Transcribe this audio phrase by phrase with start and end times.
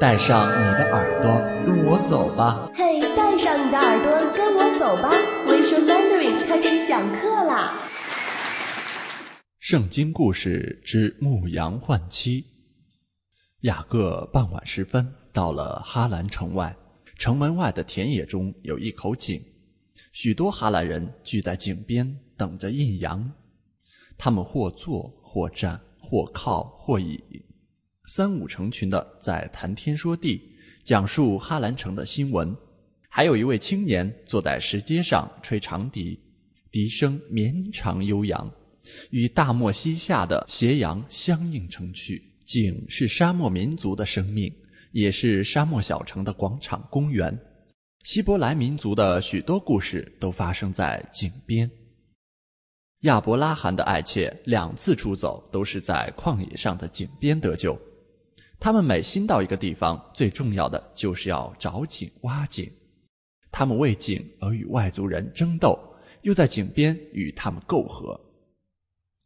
[0.00, 1.28] 带上你的耳朵，
[1.66, 2.70] 跟我走吧。
[2.72, 5.10] 嘿，带上你的耳朵，跟我走吧。
[5.48, 7.76] 微说 Mandarin 开始讲课啦！
[9.58, 12.46] 圣经故事之牧羊换妻。
[13.62, 16.76] 雅各傍晚时分到了哈兰城外，
[17.16, 19.42] 城门外的田野中有一口井，
[20.12, 23.28] 许多哈兰人聚在井边等着印羊。
[24.16, 27.20] 他们或坐或站，或靠或倚。
[28.08, 30.40] 三五成群的在谈天说地，
[30.82, 32.56] 讲述哈兰城的新闻。
[33.06, 36.18] 还有一位青年坐在石阶上吹长笛，
[36.70, 38.50] 笛声绵长悠扬，
[39.10, 42.32] 与大漠西下的斜阳相映成趣。
[42.46, 44.50] 井是沙漠民族的生命，
[44.92, 47.38] 也是沙漠小城的广场公园。
[48.04, 51.70] 希伯来民族的许多故事都发生在井边。
[53.00, 57.78] 亚伯拉罕的爱妾两次出走，都是在旷野上的井边得救。
[58.60, 62.68] 他们每新到一个地方，最重要的就是要找井、挖井。
[63.52, 65.78] 他们为井而与外族人争斗，
[66.22, 68.20] 又在井边与他们媾和。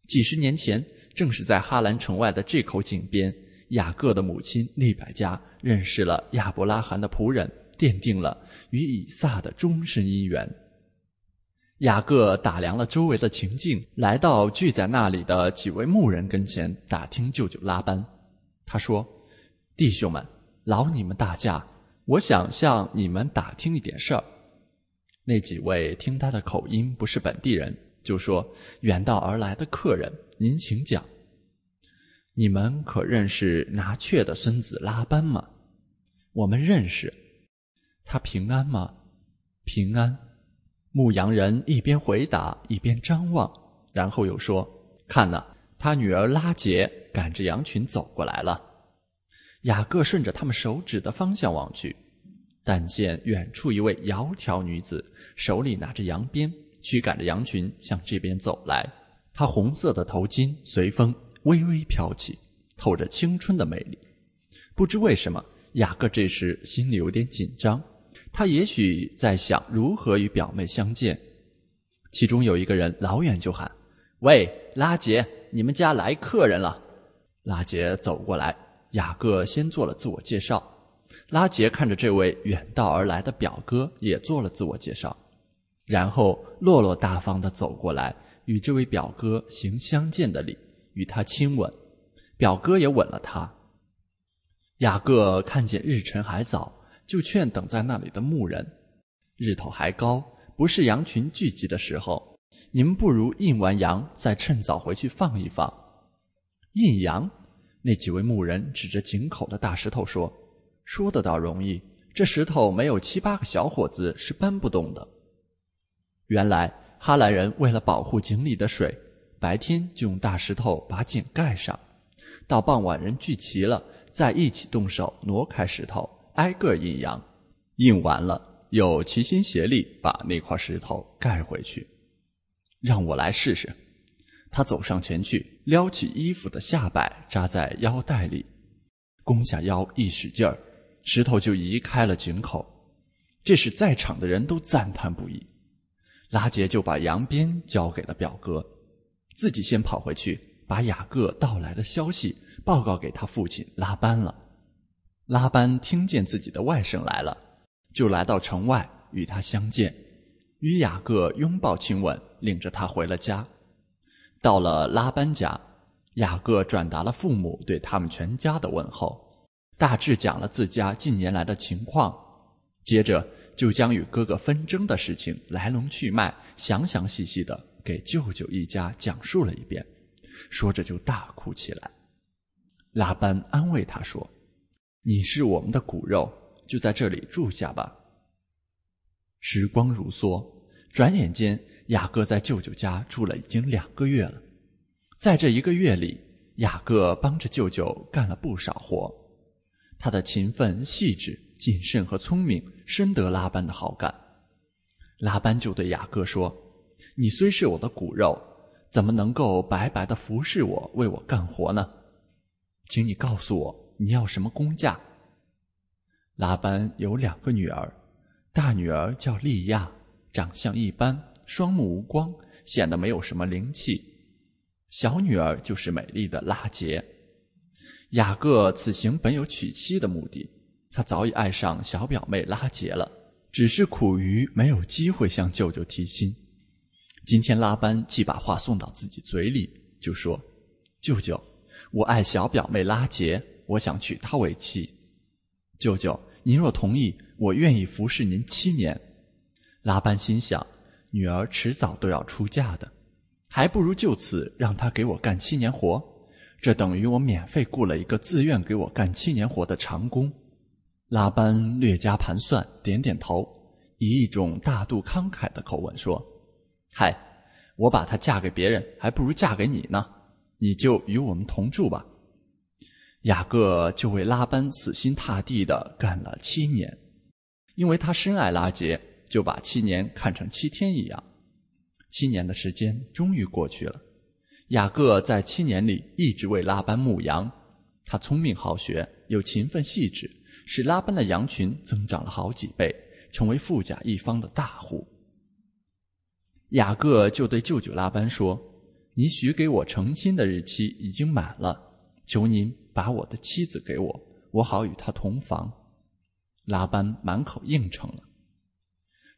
[0.06, 3.34] 几十年前，正是在哈兰城外的这口井边，
[3.70, 8.36] 雅各的母亲利百加认识了亚伯拉罕的仆人，奠定了
[8.68, 10.48] 与以撒的终身姻缘。
[11.78, 18.04] 雅各打量了周围的情境，来到聚在那里的几位牧人跟前，打听舅舅拉班。
[18.66, 19.04] 他说。
[19.82, 20.24] 弟兄们，
[20.62, 21.66] 劳你们大驾，
[22.04, 24.22] 我想向你们打听一点事儿。
[25.24, 28.48] 那几位听他的口音不是本地人，就说
[28.82, 31.04] ：“远道而来的客人，您请讲。
[32.34, 35.44] 你们可认识拿雀的孙子拉班吗？”
[36.32, 37.12] 我们认识。
[38.04, 38.94] 他平安吗？
[39.64, 40.16] 平安。
[40.92, 43.52] 牧羊人一边回答一边张望，
[43.92, 44.64] 然后又说
[45.08, 45.44] ：“看呐，
[45.76, 48.66] 他女儿拉杰赶着羊群走过来了。”
[49.62, 51.94] 雅各顺着他们手指的方向望去，
[52.64, 55.04] 但见远处一位窈窕女子
[55.36, 58.88] 手里拿着羊鞭，驱赶着羊群向这边走来。
[59.32, 61.14] 她红色的头巾随风
[61.44, 62.38] 微微飘起，
[62.76, 63.98] 透着青春的美丽。
[64.74, 65.44] 不知为什么，
[65.74, 67.82] 雅各这时心里有点紧张。
[68.32, 71.18] 他也许在想如何与表妹相见。
[72.10, 73.70] 其中有一个人老远就喊
[74.20, 76.82] ：“喂，拉杰，你们家来客人了。”
[77.44, 78.56] 拉杰走过来。
[78.92, 80.62] 雅各先做了自我介绍，
[81.28, 85.16] 拉杰看着这位远道而来的表哥，也做了自我介绍，
[85.86, 88.14] 然后落落大方地走过来，
[88.44, 90.58] 与这位表哥行相见的礼，
[90.92, 91.72] 与他亲吻，
[92.36, 93.50] 表哥也吻了他。
[94.78, 96.70] 雅各看见日辰还早，
[97.06, 98.66] 就劝等在那里的牧人
[99.38, 100.22] ：“日头还高，
[100.54, 102.38] 不是羊群聚集的时候，
[102.70, 105.72] 你们不如印完羊，再趁早回去放一放。”
[106.74, 107.30] 印羊。
[107.82, 110.32] 那几位牧人指着井口的大石头说
[110.84, 111.82] ：“说得倒容易，
[112.14, 115.06] 这石头没有七八个小伙子是搬不动的。”
[116.28, 118.96] 原来哈兰人为了保护井里的水，
[119.40, 121.78] 白天就用大石头把井盖上，
[122.46, 123.82] 到傍晚人聚齐了，
[124.12, 127.20] 再一起动手挪开石头，挨个印阳，
[127.76, 128.40] 印完了
[128.70, 131.86] 又齐心协力把那块石头盖回去。
[132.80, 133.68] 让我来试试。
[134.52, 138.44] 他走上前去，撩起衣服的下摆扎在腰带里，
[139.24, 140.56] 弓下腰一使劲儿，
[141.02, 142.64] 石头就移开了井口。
[143.42, 145.44] 这使在场的人都赞叹不已。
[146.28, 148.62] 拉杰就把羊鞭交给了表哥，
[149.34, 150.38] 自己先跑回去，
[150.68, 154.34] 把雅各到来的消息报告给他父亲拉班了。
[155.26, 157.34] 拉班听见自己的外甥来了，
[157.94, 159.94] 就来到城外与他相见，
[160.58, 163.48] 与雅各拥抱亲吻，领着他回了家。
[164.42, 165.58] 到了拉班家，
[166.14, 169.24] 雅各转达了父母对他们全家的问候，
[169.78, 172.12] 大致讲了自家近年来的情况，
[172.82, 173.24] 接着
[173.56, 179.86] 就将与哥哥纷争的事情来龙去脉详详细细的给舅舅一家讲述了一遍，
[180.50, 181.88] 说着就大哭起来。
[182.94, 184.28] 拉班安慰他说
[185.02, 186.28] ：“你是我们的骨肉，
[186.66, 187.96] 就在这里住下吧。”
[189.38, 190.44] 时光如梭，
[190.90, 191.56] 转眼间。
[191.92, 194.40] 雅各在舅舅家住了已经两个月了，
[195.18, 196.18] 在这一个月里，
[196.56, 199.14] 雅各帮着舅舅干了不少活。
[199.98, 204.12] 他的勤奋、细致、谨慎和聪明深得拉班的好感。
[205.18, 206.56] 拉班就对雅各说
[207.14, 208.40] ：“你虽是我的骨肉，
[208.90, 211.86] 怎么能够白白的服侍我、为我干活呢？
[212.88, 214.98] 请你告诉我，你要什么工价？”
[216.36, 217.92] 拉班有两个女儿，
[218.50, 219.92] 大女儿叫利亚，
[220.32, 221.31] 长相一般。
[221.54, 222.34] 双目无光，
[222.64, 224.02] 显得没有什么灵气。
[224.88, 227.04] 小女儿就是美丽的拉杰。
[228.12, 230.48] 雅各此行本有娶妻的目的，
[230.90, 233.06] 他早已爱上小表妹拉杰了，
[233.50, 236.34] 只是苦于没有机会向舅舅提亲。
[237.26, 239.68] 今天拉班既把话送到自己嘴里，
[240.00, 240.40] 就说
[241.02, 241.38] ：“舅舅，
[241.90, 244.88] 我爱小表妹拉杰，我想娶她为妻。
[245.78, 248.98] 舅舅，您若同意，我愿意服侍您七年。”
[249.84, 250.64] 拉班心想，
[251.12, 252.90] 女儿迟早都要出嫁的，
[253.48, 256.02] 还不如就此让她给我干七年活，
[256.60, 260.32] 这等于我免费雇了一个自愿给我干七年活的长工。
[261.08, 263.46] 拉班略加盘算，点点头，
[263.98, 266.24] 以一种大度慷慨的口吻说
[266.90, 267.14] ：“嗨，
[267.76, 270.06] 我把她嫁给别人，还不如嫁给你呢。
[270.56, 272.06] 你就与我们同住吧。”
[273.22, 276.96] 雅各就为拉班死心塌地的干了七年，
[277.74, 278.98] 因为他深爱拉杰，
[279.32, 281.24] 就把七年看成七天一样。
[282.10, 283.98] 七年的时间终于过去了，
[284.68, 287.50] 雅各在七年里一直为拉班牧羊，
[288.04, 290.30] 他聪明好学，又勤奋细致。
[290.66, 292.94] 使拉班的羊群增长了好几倍，
[293.32, 295.08] 成为富甲一方的大户。
[296.72, 298.60] 雅各就对舅舅拉班说
[299.16, 301.80] ：“你许给我成亲的日期已经满了，
[302.26, 304.20] 求您把我的妻子给我，
[304.50, 305.72] 我好与她同房。”
[306.66, 308.22] 拉班满口应承了。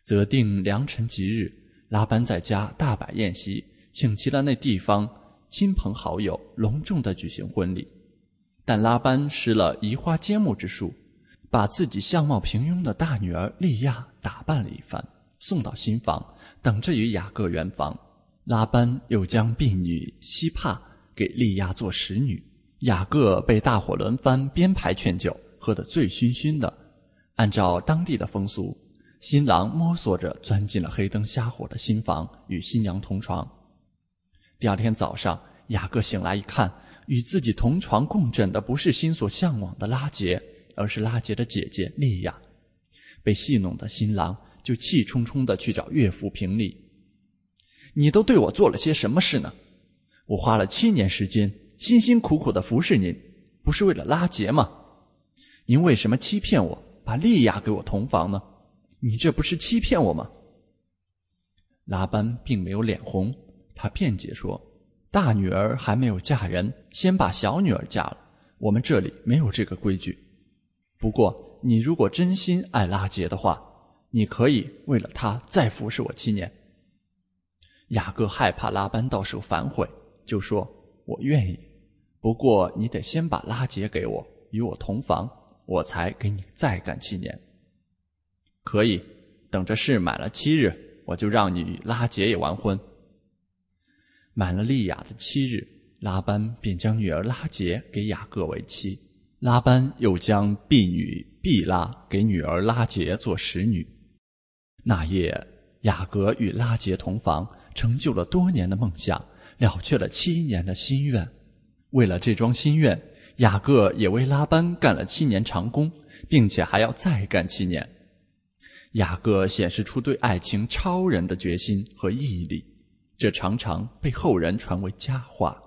[0.05, 1.53] 择定良辰吉日，
[1.89, 5.09] 拉班在家大摆宴席，请齐了那地方
[5.51, 7.89] 亲朋好友，隆重的举行婚礼。
[8.65, 10.95] 但拉班施了移花接木之术。
[11.51, 15.07] 把自己相貌平庸的大女儿利亚打扮了一番，
[15.39, 17.97] 送到新房，等着与雅各圆房。
[18.47, 20.83] 拉班又将婢女希帕
[21.15, 22.45] 给利亚做使女。
[22.81, 26.77] 雅各被大伙轮番编排劝酒，喝得醉醺醺的。
[27.37, 28.77] 按照当地的风俗，
[29.25, 33.51] 新郎摸索着钻进了黑灯瞎火的新房，与新娘同床。
[34.59, 36.71] 第二天早上，雅各醒来一看，
[37.07, 40.39] 与自己同床共枕的不是心所向往的拉杰。
[40.77, 42.37] 而是拉杰的姐姐莉亚，
[43.23, 46.77] 被戏弄的新郎就气冲冲的去找岳父评理
[47.95, 49.55] ：“你都对我做了些什么事呢？
[50.27, 53.19] 我花了七年时间，辛辛苦苦的服侍您，
[53.63, 54.69] 不是为了拉杰吗？
[55.65, 58.43] 您为什么欺骗我，把莉亚给我同房呢？
[59.07, 60.31] 你这不是欺骗我吗？”
[61.85, 63.35] 拉班并没有脸红，
[63.75, 64.59] 他辩解说
[65.13, 68.17] ：“大女儿还没有嫁人，先把小女儿嫁了。
[68.57, 70.19] 我们这里没有这个规矩。”
[70.97, 73.63] 不过，你如果真心爱拉杰的话，
[74.09, 76.51] 你可以为了他再服侍我七年。
[77.89, 79.87] 雅各害怕拉班到时候反悔，
[80.25, 80.67] 就说
[81.05, 81.59] ：“我愿意，
[82.21, 85.31] 不过你得先把拉杰给我，与我同房，
[85.67, 87.39] 我才给你再干七年。”
[88.65, 89.01] 可以，
[89.51, 90.75] 等着事满了七日，
[91.05, 92.79] 我就让你与拉杰也完婚。
[94.33, 95.65] 满了利亚的七日，
[96.01, 98.99] 拉班便将女儿拉杰给雅各为妻。
[99.39, 103.87] 拉班又将婢女毕拉给女儿拉杰做使女。
[104.83, 105.47] 那夜，
[105.83, 109.23] 雅各与拉杰同房，成就了多年的梦想，
[109.59, 111.29] 了却了七年的心愿。
[111.91, 113.01] 为了这桩心愿，
[113.37, 115.93] 雅各也为拉班干了七年长工，
[116.29, 117.87] 并且还要再干七年。
[118.95, 122.65] 雅各显示出对爱情超人的决心和毅力，
[123.19, 125.61] 这常常被后人传为佳话。